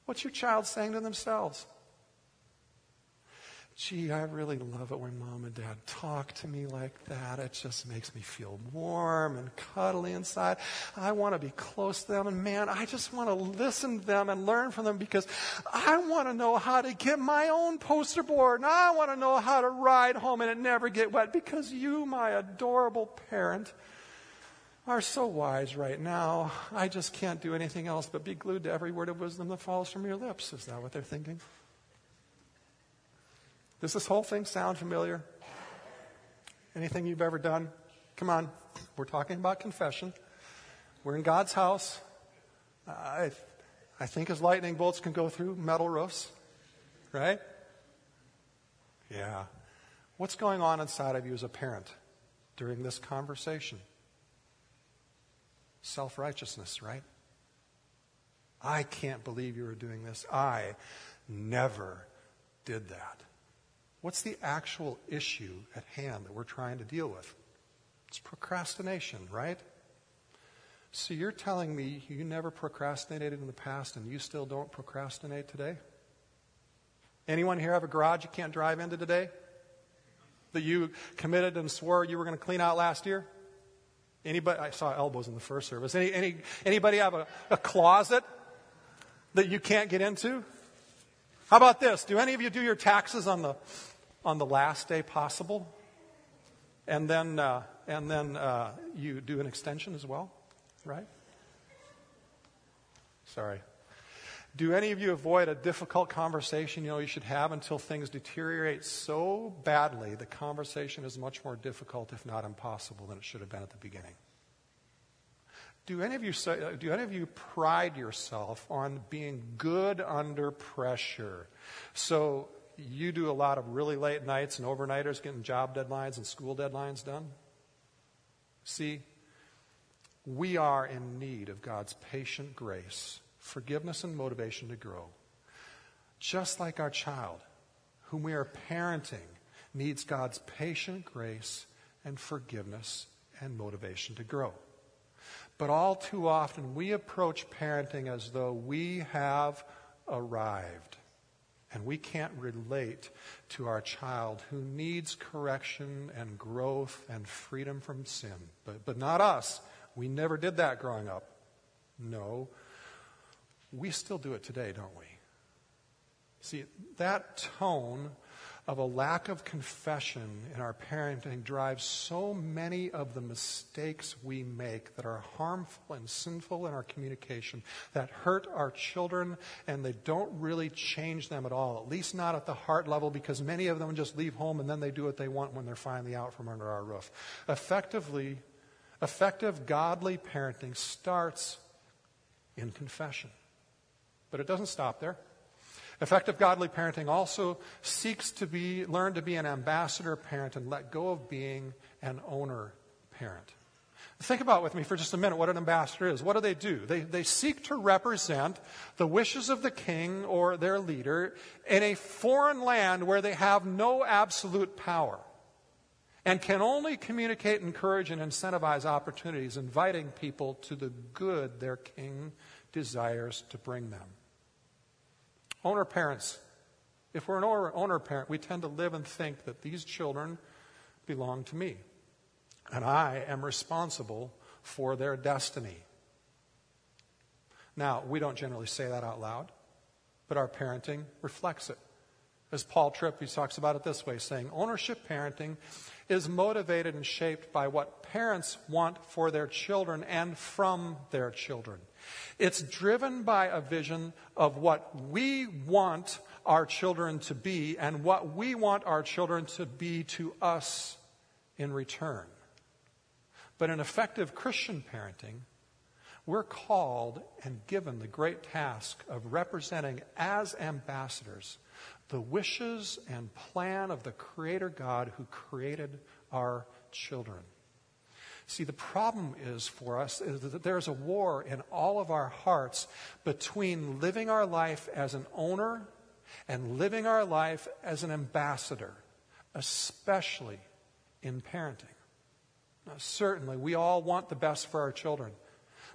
[0.05, 1.65] what's your child saying to themselves?
[3.87, 7.39] Gee, I really love it when mom and dad talk to me like that.
[7.39, 10.57] It just makes me feel warm and cuddly inside.
[10.95, 12.27] I want to be close to them.
[12.27, 15.25] And man, I just want to listen to them and learn from them because
[15.73, 18.59] I want to know how to get my own poster board.
[18.59, 21.73] And I want to know how to ride home and it never get wet because
[21.73, 23.73] you, my adorable parent,
[24.85, 26.51] are so wise right now.
[26.71, 29.59] I just can't do anything else but be glued to every word of wisdom that
[29.59, 30.53] falls from your lips.
[30.53, 31.39] Is that what they're thinking?
[33.81, 35.23] Does this whole thing sound familiar?
[36.75, 37.69] Anything you've ever done?
[38.15, 38.49] Come on.
[38.95, 40.13] We're talking about confession.
[41.03, 41.99] We're in God's house.
[42.87, 43.31] I,
[43.99, 46.31] I think as lightning bolts can go through metal roofs,
[47.11, 47.39] right?
[49.09, 49.45] Yeah.
[50.17, 51.91] What's going on inside of you as a parent
[52.57, 53.79] during this conversation?
[55.81, 57.01] Self righteousness, right?
[58.63, 60.27] I can't believe you were doing this.
[60.31, 60.75] I
[61.27, 62.05] never
[62.65, 63.23] did that.
[64.01, 67.33] What's the actual issue at hand that we're trying to deal with?
[68.07, 69.59] It's procrastination, right?
[70.91, 75.47] So you're telling me you never procrastinated in the past and you still don't procrastinate
[75.47, 75.77] today?
[77.27, 79.29] Anyone here have a garage you can't drive into today?
[80.53, 83.25] That you committed and swore you were going to clean out last year?
[84.25, 84.59] Anybody?
[84.59, 85.95] I saw elbows in the first service.
[85.95, 88.23] Any, any, anybody have a, a closet
[89.35, 90.43] that you can't get into?
[91.49, 92.03] How about this?
[92.03, 93.55] Do any of you do your taxes on the
[94.23, 95.67] on the last day possible,
[96.87, 100.31] and then uh, and then uh, you do an extension as well,
[100.85, 101.07] right?
[103.25, 103.59] Sorry.
[104.53, 108.09] Do any of you avoid a difficult conversation you know you should have until things
[108.09, 113.39] deteriorate so badly the conversation is much more difficult, if not impossible, than it should
[113.39, 114.13] have been at the beginning?
[115.85, 120.51] Do any of you uh, do any of you pride yourself on being good under
[120.51, 121.47] pressure?
[121.93, 126.25] So you do a lot of really late nights and overnighters getting job deadlines and
[126.25, 127.27] school deadlines done?
[128.63, 129.01] See,
[130.25, 135.05] we are in need of God's patient grace, forgiveness, and motivation to grow.
[136.19, 137.39] Just like our child,
[138.09, 139.17] whom we are parenting,
[139.73, 141.65] needs God's patient grace
[142.05, 143.07] and forgiveness
[143.39, 144.53] and motivation to grow.
[145.57, 149.63] But all too often, we approach parenting as though we have
[150.07, 150.97] arrived.
[151.73, 153.09] And we can't relate
[153.49, 158.33] to our child who needs correction and growth and freedom from sin.
[158.65, 159.61] But, but not us.
[159.95, 161.23] We never did that growing up.
[161.97, 162.49] No.
[163.71, 165.05] We still do it today, don't we?
[166.41, 166.65] See,
[166.97, 168.11] that tone
[168.67, 174.43] of a lack of confession in our parenting drives so many of the mistakes we
[174.43, 179.35] make that are harmful and sinful in our communication, that hurt our children,
[179.67, 183.09] and they don't really change them at all, at least not at the heart level,
[183.09, 185.65] because many of them just leave home and then they do what they want when
[185.65, 187.11] they're finally out from under our roof.
[187.49, 188.37] Effectively,
[189.01, 191.57] effective godly parenting starts
[192.55, 193.31] in confession.
[194.29, 195.17] But it doesn't stop there.
[196.01, 200.91] Effective godly parenting also seeks to be, learn to be an ambassador parent and let
[200.91, 202.73] go of being an owner
[203.11, 203.53] parent.
[204.19, 206.23] Think about with me for just a minute what an ambassador is.
[206.23, 206.85] What do they do?
[206.85, 208.59] They, they seek to represent
[208.97, 211.35] the wishes of the king or their leader
[211.67, 215.19] in a foreign land where they have no absolute power
[216.25, 222.31] and can only communicate, encourage, and incentivize opportunities, inviting people to the good their king
[222.71, 224.07] desires to bring them.
[225.63, 226.39] Owner parents,
[227.13, 230.37] if we're an owner, parent, we tend to live and think that these children
[231.05, 231.77] belong to me.
[232.71, 235.77] And I am responsible for their destiny.
[237.75, 239.51] Now, we don't generally say that out loud,
[240.27, 241.77] but our parenting reflects it.
[242.51, 245.55] As Paul Tripp, he talks about it this way, saying, ownership parenting
[246.09, 251.79] is motivated and shaped by what parents want for their children and from their children.
[252.37, 258.35] It's driven by a vision of what we want our children to be and what
[258.35, 260.97] we want our children to be to us
[261.57, 262.25] in return.
[263.57, 265.41] But in effective Christian parenting,
[266.25, 271.57] we're called and given the great task of representing as ambassadors
[272.11, 275.97] the wishes and plan of the Creator God who created
[276.31, 277.39] our children.
[278.47, 282.27] See, the problem is for us is that there's a war in all of our
[282.27, 282.87] hearts
[283.23, 285.87] between living our life as an owner
[286.49, 288.93] and living our life as an ambassador,
[289.55, 290.59] especially
[291.23, 291.85] in parenting.
[292.85, 295.31] Now, certainly, we all want the best for our children.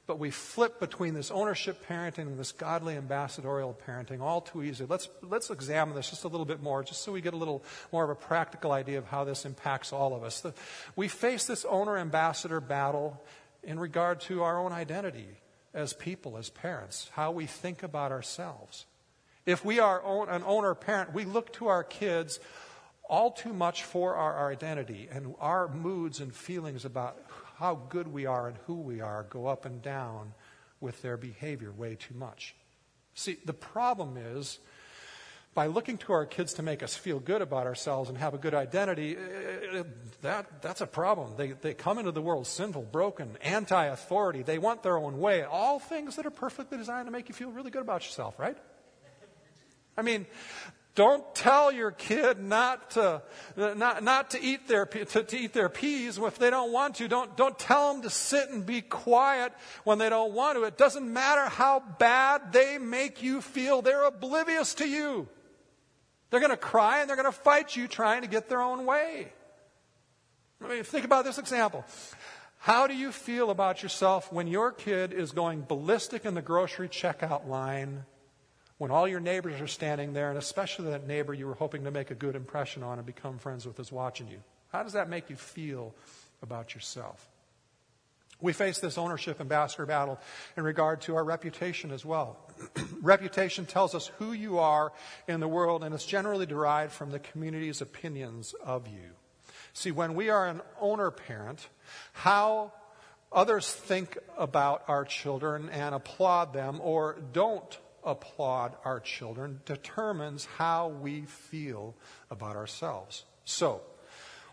[0.07, 4.87] But we flip between this ownership parenting and this godly ambassadorial parenting all too easily.
[4.89, 7.65] Let's, let's examine this just a little bit more, just so we get a little
[7.93, 10.43] more of a practical idea of how this impacts all of us.
[10.43, 10.55] The,
[10.95, 13.21] we face this owner ambassador battle
[13.65, 15.41] in regard to our own identity
[15.75, 18.87] as people, as parents, how we think about ourselves.
[19.45, 22.39] If we are an owner parent, we look to our kids
[23.09, 27.26] all too much for our, our identity and our moods and feelings about
[27.59, 30.33] how good we are and who we are go up and down
[30.81, 32.55] with their behavior way too much.
[33.15, 34.59] See, the problem is
[35.55, 38.39] by looking to our kids to make us feel good about ourselves and have a
[38.39, 39.83] good identity, eh, eh,
[40.21, 41.33] that, that's a problem.
[41.39, 44.43] They, they come into the world sinful, broken, anti authority.
[44.43, 45.45] They want their own way.
[45.45, 48.59] All things that are perfectly designed to make you feel really good about yourself, right?
[49.97, 50.27] I mean,
[50.97, 53.23] don't tell your kid not to,
[53.55, 57.07] not, not to, eat their, to, to eat their peas if they don't want to.
[57.07, 59.53] Don't, don't tell them to sit and be quiet
[59.85, 60.65] when they don't want to.
[60.65, 65.29] It doesn't matter how bad they make you feel, they're oblivious to you.
[66.31, 68.87] They're going to cry and they're going to fight you trying to get their own
[68.87, 69.33] way.
[70.65, 71.85] I mean, think about this example.
[72.59, 76.89] How do you feel about yourself when your kid is going ballistic in the grocery
[76.89, 78.07] checkout line,
[78.79, 81.91] when all your neighbors are standing there, and especially that neighbor you were hoping to
[81.91, 84.39] make a good impression on and become friends with is watching you?
[84.73, 85.95] How does that make you feel
[86.43, 87.27] about yourself?
[88.41, 90.21] We face this ownership ambassador battle
[90.59, 92.39] in regard to our reputation as well.
[93.01, 94.93] reputation tells us who you are
[95.27, 99.15] in the world, and it's generally derived from the community's opinions of you.
[99.73, 101.67] See, when we are an owner parent,
[102.13, 102.73] how
[103.33, 110.89] others think about our children and applaud them or don't applaud our children determines how
[110.89, 111.95] we feel
[112.31, 113.25] about ourselves.
[113.45, 113.83] So,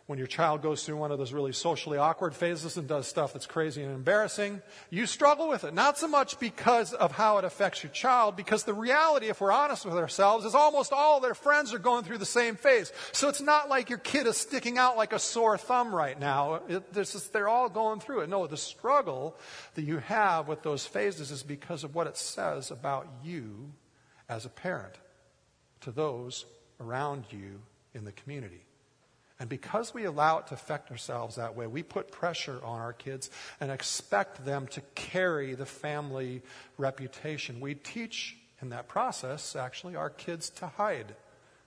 [0.06, 3.32] when your child goes through one of those really socially awkward phases and does stuff
[3.32, 5.74] that's crazy and embarrassing, you struggle with it.
[5.74, 9.54] Not so much because of how it affects your child, because the reality, if we're
[9.54, 12.92] honest with ourselves, is almost all their friends are going through the same phase.
[13.14, 16.60] So it's not like your kid is sticking out like a sore thumb right now.
[16.68, 18.30] It, just, they're all going through it.
[18.30, 19.38] No, the struggle
[19.76, 23.72] that you have with those phases is because of what it says about you
[24.28, 24.96] as a parent
[25.82, 26.46] to those
[26.82, 27.62] around you
[27.94, 28.66] in the community.
[29.44, 32.94] And because we allow it to affect ourselves that way, we put pressure on our
[32.94, 33.30] kids
[33.60, 36.42] and expect them to carry the family
[36.78, 37.60] reputation.
[37.60, 41.14] We teach in that process, actually, our kids to hide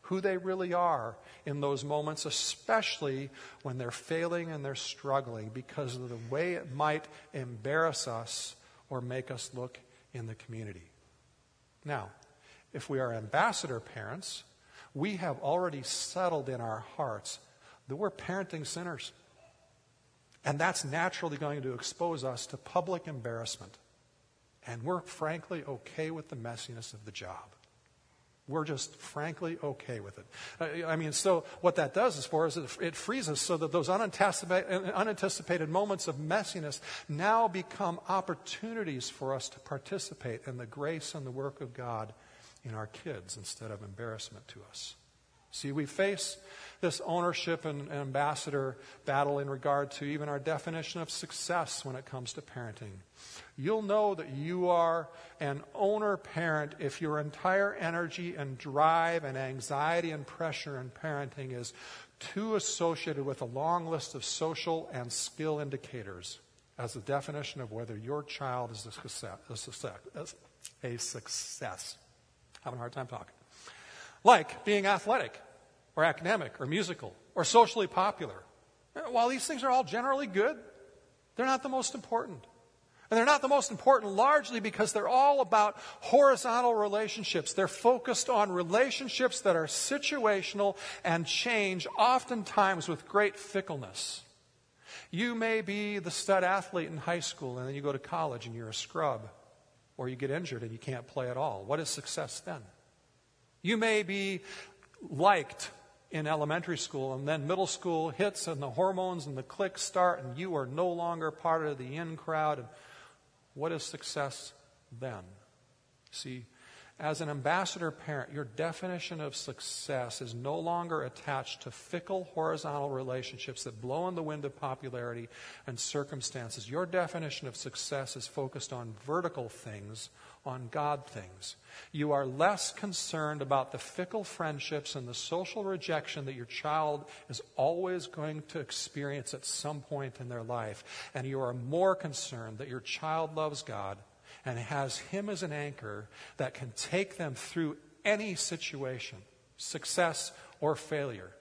[0.00, 3.28] who they really are in those moments, especially
[3.62, 8.56] when they're failing and they're struggling, because of the way it might embarrass us
[8.88, 9.78] or make us look
[10.14, 10.88] in the community.
[11.84, 12.08] Now,
[12.72, 14.44] if we are ambassador parents,
[14.94, 17.38] we have already settled in our hearts
[17.88, 19.12] that we're parenting sinners.
[20.44, 23.78] And that's naturally going to expose us to public embarrassment.
[24.66, 27.52] And we're frankly okay with the messiness of the job.
[28.48, 30.84] We're just frankly okay with it.
[30.86, 33.88] I mean, so what that does is for us, it frees us so that those
[33.88, 41.26] unanticipated moments of messiness now become opportunities for us to participate in the grace and
[41.26, 42.14] the work of God
[42.64, 44.94] in our kids instead of embarrassment to us.
[45.56, 46.36] See, we face
[46.82, 52.04] this ownership and ambassador battle in regard to even our definition of success when it
[52.04, 52.92] comes to parenting.
[53.56, 55.08] You'll know that you are
[55.40, 61.58] an owner parent if your entire energy and drive and anxiety and pressure in parenting
[61.58, 61.72] is
[62.20, 66.38] too associated with a long list of social and skill indicators
[66.78, 69.38] as a definition of whether your child is a success.
[69.48, 70.34] A success.
[70.84, 71.96] A success.
[72.60, 73.32] Having a hard time talking.
[74.22, 75.40] Like being athletic
[75.96, 78.44] or academic or musical or socially popular.
[78.94, 80.56] Uh, while these things are all generally good,
[81.34, 82.44] they're not the most important.
[83.10, 87.52] And they're not the most important largely because they're all about horizontal relationships.
[87.52, 94.22] They're focused on relationships that are situational and change, oftentimes with great fickleness.
[95.12, 98.46] You may be the stud athlete in high school and then you go to college
[98.46, 99.28] and you're a scrub,
[99.96, 101.62] or you get injured and you can't play at all.
[101.64, 102.60] What is success then?
[103.62, 104.40] You may be
[105.08, 105.70] liked
[106.10, 110.22] in elementary school, and then middle school hits, and the hormones and the cliques start,
[110.22, 112.58] and you are no longer part of the in crowd.
[112.58, 112.68] And
[113.54, 114.52] what is success
[115.00, 115.22] then?
[116.10, 116.46] See,
[116.98, 122.88] as an ambassador parent, your definition of success is no longer attached to fickle horizontal
[122.88, 125.28] relationships that blow in the wind of popularity
[125.66, 126.70] and circumstances.
[126.70, 130.08] Your definition of success is focused on vertical things
[130.46, 131.56] on God things.
[131.92, 137.04] You are less concerned about the fickle friendships and the social rejection that your child
[137.28, 140.84] is always going to experience at some point in their life.
[141.14, 143.98] And you are more concerned that your child loves God
[144.46, 149.18] and has Him as an anchor that can take them through any situation,
[149.56, 151.32] success or failure.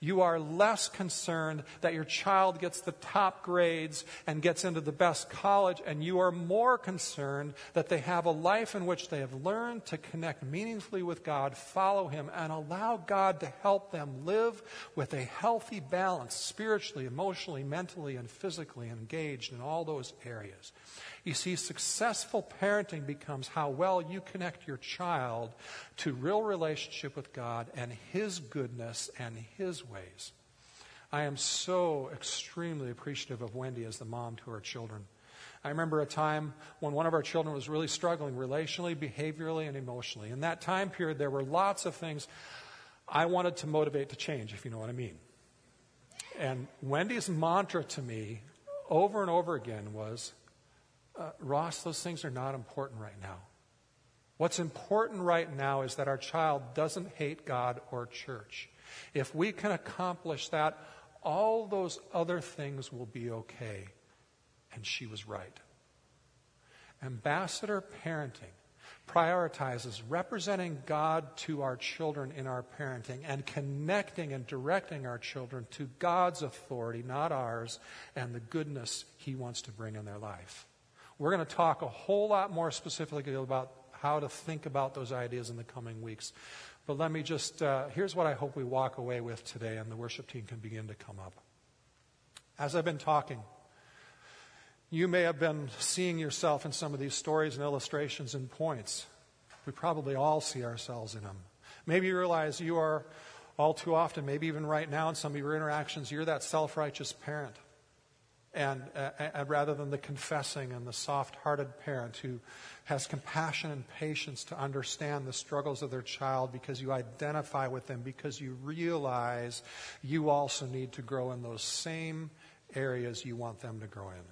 [0.00, 4.92] You are less concerned that your child gets the top grades and gets into the
[4.92, 9.18] best college, and you are more concerned that they have a life in which they
[9.20, 14.24] have learned to connect meaningfully with God, follow Him, and allow God to help them
[14.24, 14.62] live
[14.94, 20.72] with a healthy balance, spiritually, emotionally, mentally, and physically engaged in all those areas.
[21.24, 25.50] You see, successful parenting becomes how well you connect your child
[25.98, 30.32] to real relationship with God and His goodness and His ways.
[31.12, 35.06] I am so extremely appreciative of Wendy as the mom to her children.
[35.64, 39.76] I remember a time when one of our children was really struggling relationally, behaviorally, and
[39.76, 40.30] emotionally.
[40.30, 42.28] In that time period, there were lots of things
[43.08, 45.18] I wanted to motivate to change, if you know what I mean.
[46.38, 48.42] And Wendy's mantra to me
[48.88, 50.32] over and over again was
[51.18, 53.38] uh, Ross, those things are not important right now.
[54.36, 58.68] What's important right now is that our child doesn't hate God or church.
[59.12, 60.78] If we can accomplish that,
[61.22, 63.86] all those other things will be okay.
[64.72, 65.58] And she was right.
[67.02, 68.54] Ambassador parenting
[69.08, 75.66] prioritizes representing God to our children in our parenting and connecting and directing our children
[75.72, 77.80] to God's authority, not ours,
[78.14, 80.66] and the goodness He wants to bring in their life.
[81.18, 85.10] We're going to talk a whole lot more specifically about how to think about those
[85.10, 86.32] ideas in the coming weeks.
[86.86, 89.90] But let me just, uh, here's what I hope we walk away with today, and
[89.90, 91.34] the worship team can begin to come up.
[92.58, 93.40] As I've been talking,
[94.90, 99.04] you may have been seeing yourself in some of these stories and illustrations and points.
[99.66, 101.36] We probably all see ourselves in them.
[101.84, 103.04] Maybe you realize you are
[103.58, 106.76] all too often, maybe even right now in some of your interactions, you're that self
[106.76, 107.56] righteous parent
[108.54, 112.40] and, uh, and rather than the confessing and the soft hearted parent who
[112.84, 117.86] has compassion and patience to understand the struggles of their child because you identify with
[117.86, 119.62] them, because you realize
[120.02, 122.30] you also need to grow in those same
[122.74, 124.24] areas you want them to grow in.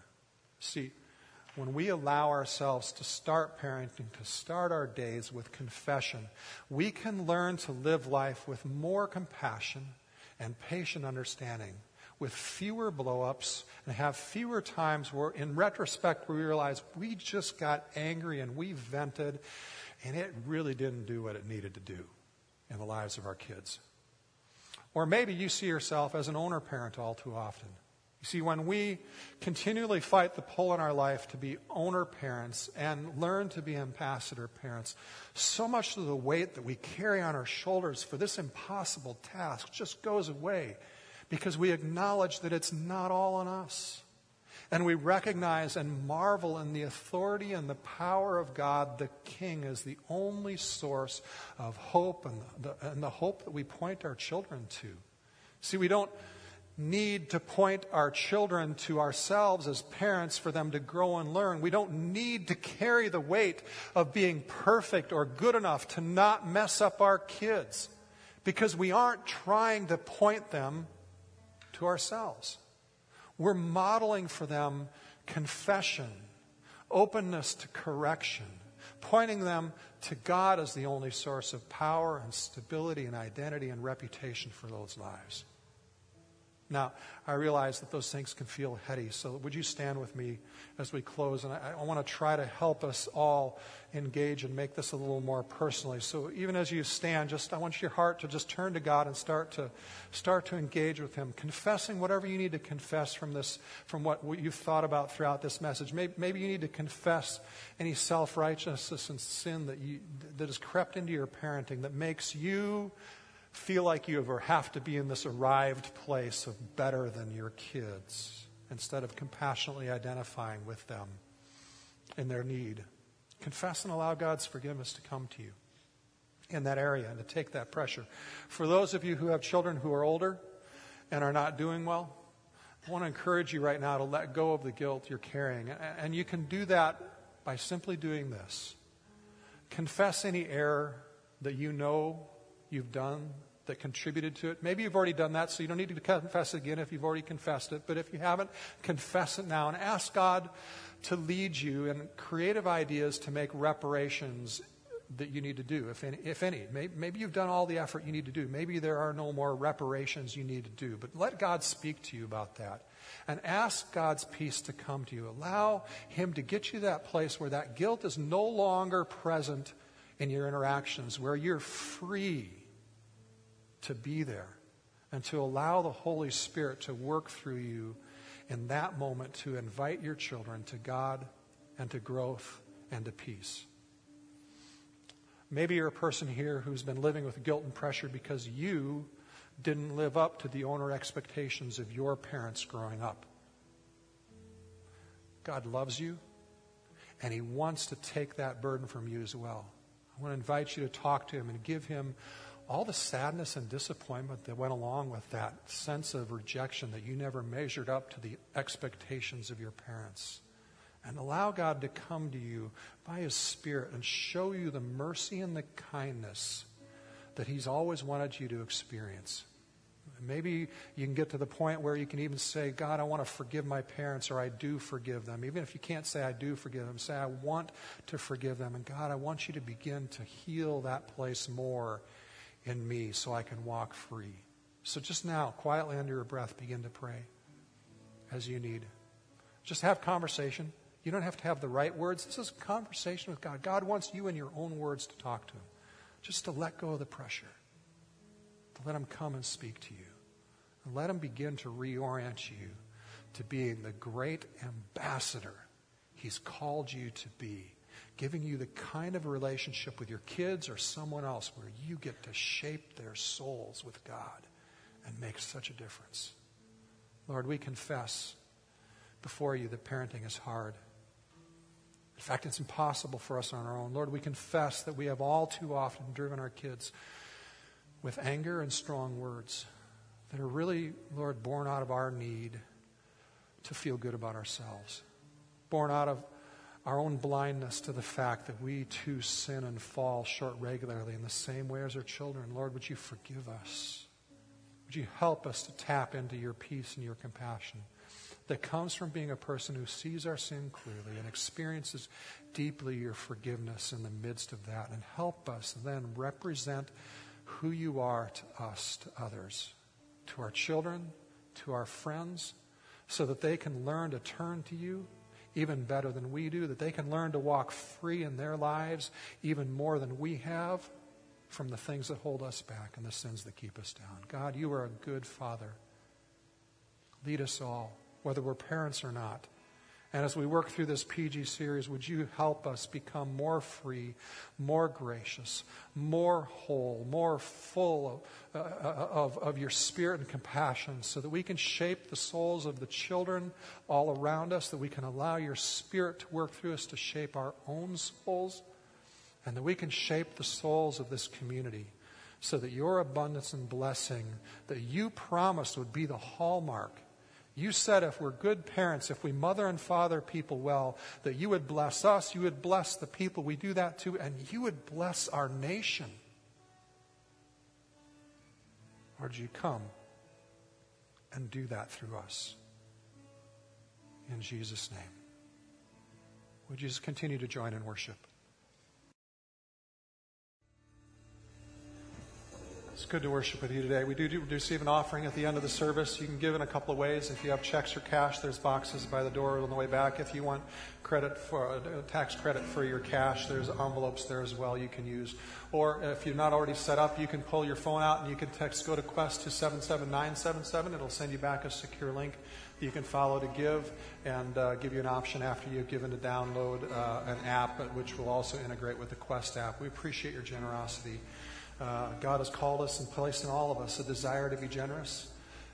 [0.60, 0.90] See,
[1.54, 6.28] when we allow ourselves to start parenting, to start our days with confession,
[6.68, 9.86] we can learn to live life with more compassion
[10.38, 11.72] and patient understanding
[12.18, 17.86] with fewer blowups and have fewer times where, in retrospect, we realize we just got
[17.94, 19.38] angry and we vented,
[20.04, 22.04] and it really didn't do what it needed to do
[22.70, 23.78] in the lives of our kids.
[24.94, 27.68] Or maybe you see yourself as an owner parent all too often.
[28.22, 28.98] You see, when we
[29.42, 33.76] continually fight the pull in our life to be owner parents and learn to be
[33.76, 34.96] ambassador parents,
[35.34, 39.70] so much of the weight that we carry on our shoulders for this impossible task
[39.70, 40.76] just goes away
[41.28, 44.02] because we acknowledge that it's not all on us.
[44.70, 49.64] And we recognize and marvel in the authority and the power of God, the King,
[49.64, 51.22] as the only source
[51.58, 54.88] of hope and the, and the hope that we point our children to.
[55.60, 56.10] See, we don't
[56.78, 61.60] need to point our children to ourselves as parents for them to grow and learn.
[61.60, 63.62] We don't need to carry the weight
[63.94, 67.88] of being perfect or good enough to not mess up our kids
[68.44, 70.86] because we aren't trying to point them
[71.78, 72.58] to ourselves.
[73.38, 74.88] We're modeling for them
[75.26, 76.10] confession,
[76.90, 78.46] openness to correction,
[79.00, 79.72] pointing them
[80.02, 84.68] to God as the only source of power and stability and identity and reputation for
[84.68, 85.44] those lives.
[86.68, 86.92] Now,
[87.28, 90.38] I realize that those things can feel heady, so would you stand with me
[90.78, 91.44] as we close?
[91.44, 93.60] And I, I want to try to help us all
[93.94, 96.00] engage and make this a little more personally.
[96.00, 99.06] So even as you stand, just I want your heart to just turn to God
[99.06, 99.70] and start to
[100.10, 104.22] start to engage with Him, confessing whatever you need to confess from this, from what
[104.38, 105.92] you've thought about throughout this message.
[105.92, 107.38] Maybe, maybe you need to confess
[107.78, 110.00] any self righteousness and sin that you
[110.36, 112.90] that has crept into your parenting that makes you
[113.56, 117.50] feel like you ever have to be in this arrived place of better than your
[117.50, 121.08] kids instead of compassionately identifying with them
[122.16, 122.84] in their need.
[123.40, 125.52] Confess and allow God's forgiveness to come to you
[126.50, 128.06] in that area and to take that pressure.
[128.48, 130.38] For those of you who have children who are older
[131.10, 132.14] and are not doing well,
[132.86, 135.70] I want to encourage you right now to let go of the guilt you're carrying.
[135.98, 137.00] And you can do that
[137.44, 138.74] by simply doing this
[139.70, 140.94] confess any error
[141.42, 142.20] that you know
[142.70, 143.30] you've done
[143.66, 144.62] that contributed to it.
[144.62, 147.22] Maybe you've already done that, so you don't need to confess again if you've already
[147.22, 147.82] confessed it.
[147.86, 148.50] But if you haven't,
[148.82, 150.48] confess it now and ask God
[151.02, 154.62] to lead you in creative ideas to make reparations
[155.18, 156.18] that you need to do, if any.
[156.24, 156.66] If any.
[156.72, 158.48] Maybe you've done all the effort you need to do.
[158.48, 160.96] Maybe there are no more reparations you need to do.
[160.96, 162.82] But let God speak to you about that.
[163.28, 165.28] And ask God's peace to come to you.
[165.28, 169.74] Allow Him to get you that place where that guilt is no longer present
[170.18, 172.50] in your interactions, where you're free
[173.86, 174.48] to be there
[175.12, 177.96] and to allow the Holy Spirit to work through you
[178.48, 181.26] in that moment to invite your children to God
[181.78, 182.60] and to growth
[182.90, 183.64] and to peace.
[185.50, 189.06] Maybe you're a person here who's been living with guilt and pressure because you
[189.62, 193.24] didn't live up to the owner expectations of your parents growing up.
[195.44, 196.18] God loves you,
[197.22, 199.66] and He wants to take that burden from you as well.
[200.18, 202.16] I want to invite you to talk to Him and give Him
[202.68, 207.14] all the sadness and disappointment that went along with that sense of rejection that you
[207.14, 210.40] never measured up to the expectations of your parents.
[211.04, 212.72] And allow God to come to you
[213.06, 216.64] by His Spirit and show you the mercy and the kindness
[217.36, 219.44] that He's always wanted you to experience.
[220.26, 223.24] Maybe you can get to the point where you can even say, God, I want
[223.24, 225.44] to forgive my parents, or I do forgive them.
[225.44, 227.70] Even if you can't say, I do forgive them, say, I want
[228.06, 228.74] to forgive them.
[228.74, 232.00] And God, I want you to begin to heal that place more
[232.66, 234.42] in me so I can walk free.
[234.82, 237.24] So just now, quietly under your breath, begin to pray
[238.30, 238.84] as you need.
[239.64, 240.72] Just have conversation.
[241.02, 242.26] You don't have to have the right words.
[242.26, 243.62] This is conversation with God.
[243.62, 245.62] God wants you in your own words to talk to Him.
[246.22, 247.46] Just to let go of the pressure.
[248.74, 250.06] To let Him come and speak to you.
[250.84, 252.68] And let Him begin to reorient you
[253.34, 255.54] to being the great ambassador
[256.16, 257.72] He's called you to be
[258.16, 262.22] giving you the kind of relationship with your kids or someone else where you get
[262.22, 264.46] to shape their souls with God
[265.06, 266.32] and make such a difference.
[267.28, 268.34] Lord, we confess
[269.22, 270.74] before you that parenting is hard.
[272.16, 273.92] In fact, it's impossible for us on our own.
[273.92, 276.92] Lord, we confess that we have all too often driven our kids
[278.02, 279.66] with anger and strong words
[280.30, 282.58] that are really, Lord, born out of our need
[283.64, 285.02] to feel good about ourselves,
[285.70, 286.24] born out of
[286.86, 291.22] our own blindness to the fact that we too sin and fall short regularly in
[291.22, 292.54] the same way as our children.
[292.54, 294.06] Lord, would you forgive us?
[294.86, 297.80] Would you help us to tap into your peace and your compassion
[298.46, 302.08] that comes from being a person who sees our sin clearly and experiences
[302.54, 304.90] deeply your forgiveness in the midst of that?
[304.92, 306.88] And help us then represent
[307.44, 309.74] who you are to us, to others,
[310.28, 311.10] to our children,
[311.64, 312.54] to our friends,
[313.08, 315.08] so that they can learn to turn to you
[315.56, 319.10] even better than we do, that they can learn to walk free in their lives
[319.42, 320.88] even more than we have
[321.48, 324.18] from the things that hold us back and the sins that keep us down.
[324.28, 325.72] God, you are a good Father.
[327.24, 329.46] Lead us all, whether we're parents or not.
[330.16, 334.14] And as we work through this PG series, would you help us become more free,
[334.58, 335.62] more gracious,
[335.94, 341.42] more whole, more full of, uh, of, of, your spirit and compassion so that we
[341.42, 343.52] can shape the souls of the children
[343.88, 347.36] all around us, that we can allow your spirit to work through us to shape
[347.36, 348.62] our own souls,
[349.44, 351.84] and that we can shape the souls of this community
[352.40, 354.24] so that your abundance and blessing
[354.68, 357.02] that you promised would be the hallmark
[357.56, 361.48] you said if we're good parents, if we mother and father people well, that you
[361.48, 364.84] would bless us, you would bless the people we do that to, and you would
[364.84, 366.10] bless our nation.
[369.18, 369.80] Lord, you come
[371.32, 372.54] and do that through us.
[374.30, 375.00] In Jesus' name.
[376.68, 378.25] Would you just continue to join in worship?
[382.96, 384.04] It's good to worship with you today.
[384.04, 386.18] We do, do receive an offering at the end of the service.
[386.18, 387.30] You can give in a couple of ways.
[387.30, 390.18] If you have checks or cash, there's boxes by the door on the way back.
[390.18, 390.62] If you want
[391.02, 395.06] credit for uh, tax credit for your cash, there's envelopes there as well you can
[395.06, 395.34] use.
[395.72, 398.34] Or if you're not already set up, you can pull your phone out and you
[398.34, 400.94] can text go to Quest to 77977.
[400.94, 402.32] It'll send you back a secure link
[402.80, 403.92] that you can follow to give
[404.24, 408.16] and uh, give you an option after you've given to download uh, an app which
[408.16, 409.82] will also integrate with the Quest app.
[409.82, 411.20] We appreciate your generosity.
[411.80, 414.68] Uh, God has called us and placed in all of us a desire to be
[414.68, 415.28] generous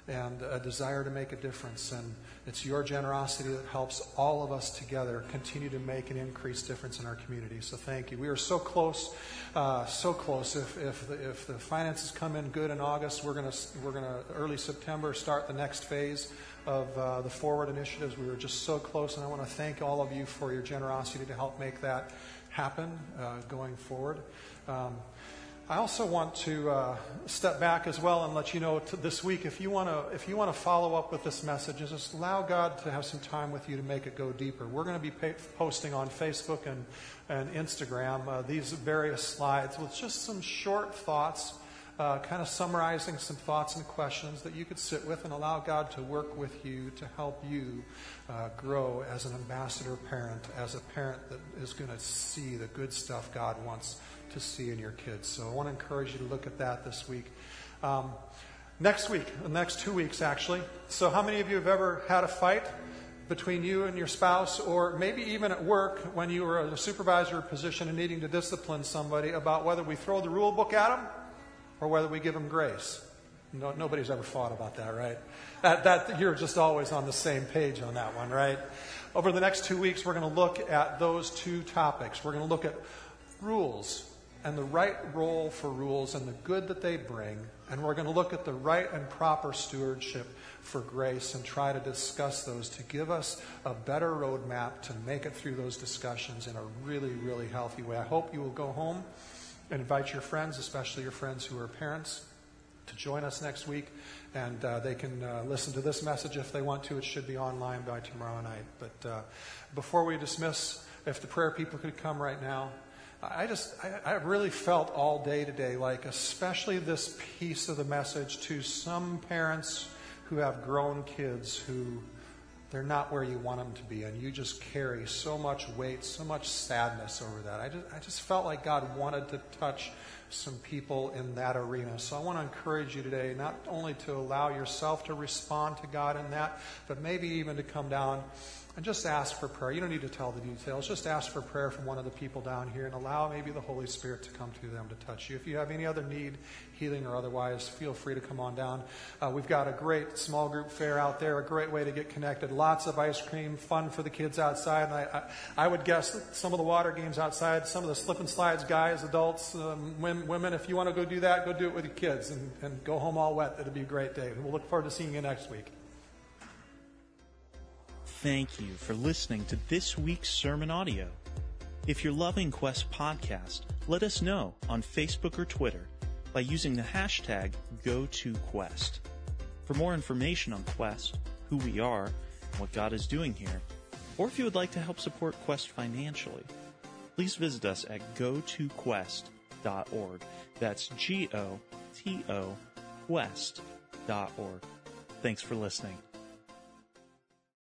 [0.08, 1.92] and a desire to make a difference.
[1.92, 2.14] And
[2.46, 6.98] it's your generosity that helps all of us together continue to make an increased difference
[6.98, 7.60] in our community.
[7.60, 8.18] So thank you.
[8.18, 9.14] We are so close,
[9.54, 10.56] uh, so close.
[10.56, 13.92] If, if, the, if the finances come in good in August, we're going to we're
[13.92, 16.32] to early September start the next phase
[16.66, 18.18] of uh, the forward initiatives.
[18.18, 20.62] We were just so close, and I want to thank all of you for your
[20.62, 22.10] generosity to help make that
[22.50, 24.18] happen uh, going forward.
[24.66, 24.96] Um,
[25.72, 29.46] I also want to uh, step back as well and let you know this week
[29.46, 32.42] if you want to if you want to follow up with this message, just allow
[32.42, 34.66] God to have some time with you to make it go deeper.
[34.66, 36.84] We're going to be posting on Facebook and
[37.30, 41.54] and Instagram uh, these various slides with just some short thoughts,
[41.98, 45.58] uh, kind of summarizing some thoughts and questions that you could sit with and allow
[45.58, 47.82] God to work with you to help you
[48.28, 52.66] uh, grow as an ambassador parent, as a parent that is going to see the
[52.66, 54.02] good stuff God wants
[54.32, 55.28] to see in your kids.
[55.28, 57.26] So I want to encourage you to look at that this week.
[57.82, 58.12] Um,
[58.80, 60.62] next week, the next two weeks actually.
[60.88, 62.64] So, how many of you have ever had a fight
[63.28, 66.76] between you and your spouse, or maybe even at work when you were in a
[66.76, 70.88] supervisor position and needing to discipline somebody about whether we throw the rule book at
[70.88, 71.06] them
[71.80, 73.02] or whether we give them grace?
[73.54, 75.18] No, nobody's ever fought about that, right?
[75.62, 78.58] That, that, you're just always on the same page on that one, right?
[79.14, 82.24] Over the next two weeks, we're going to look at those two topics.
[82.24, 82.74] We're going to look at
[83.40, 84.11] rules
[84.44, 87.38] and the right role for rules and the good that they bring.
[87.70, 90.26] And we're going to look at the right and proper stewardship
[90.60, 95.26] for grace and try to discuss those to give us a better roadmap to make
[95.26, 97.96] it through those discussions in a really, really healthy way.
[97.96, 99.02] I hope you will go home
[99.70, 102.24] and invite your friends, especially your friends who are parents,
[102.86, 103.86] to join us next week.
[104.34, 106.98] And uh, they can uh, listen to this message if they want to.
[106.98, 108.64] It should be online by tomorrow night.
[108.78, 109.20] But uh,
[109.74, 112.70] before we dismiss, if the prayer people could come right now.
[113.22, 117.84] I just, I, I, really felt all day today, like especially this piece of the
[117.84, 119.88] message to some parents
[120.24, 122.02] who have grown kids who
[122.72, 126.04] they're not where you want them to be, and you just carry so much weight,
[126.04, 127.60] so much sadness over that.
[127.60, 129.92] I just, I just felt like God wanted to touch
[130.30, 131.98] some people in that arena.
[131.98, 135.86] So I want to encourage you today not only to allow yourself to respond to
[135.88, 138.24] God in that, but maybe even to come down
[138.74, 139.72] and just ask for prayer.
[139.72, 140.88] You don't need to tell the details.
[140.88, 143.60] Just ask for prayer from one of the people down here and allow maybe the
[143.60, 145.36] Holy Spirit to come to them to touch you.
[145.36, 146.38] If you have any other need,
[146.72, 148.82] healing or otherwise, feel free to come on down.
[149.20, 152.08] Uh, we've got a great small group fair out there, a great way to get
[152.08, 152.50] connected.
[152.50, 154.84] Lots of ice cream, fun for the kids outside.
[154.84, 155.02] And I,
[155.56, 158.28] I, I would guess some of the water games outside, some of the slip and
[158.28, 161.74] slides, guys, adults, um, women, if you want to go do that, go do it
[161.74, 163.56] with your kids and, and go home all wet.
[163.60, 164.32] It'll be a great day.
[164.42, 165.66] We'll look forward to seeing you next week
[168.22, 171.08] thank you for listening to this week's sermon audio.
[171.88, 175.88] If you're loving Quest Podcast, let us know on Facebook or Twitter
[176.32, 177.52] by using the hashtag
[177.84, 179.00] GoToQuest.
[179.64, 181.18] For more information on Quest,
[181.50, 183.60] who we are, and what God is doing here,
[184.18, 186.44] or if you would like to help support Quest financially,
[187.16, 190.22] please visit us at gotoquest.org.
[190.60, 191.58] That's G O
[191.92, 192.56] T O
[193.08, 194.62] Quest.org.
[195.22, 195.98] Thanks for listening.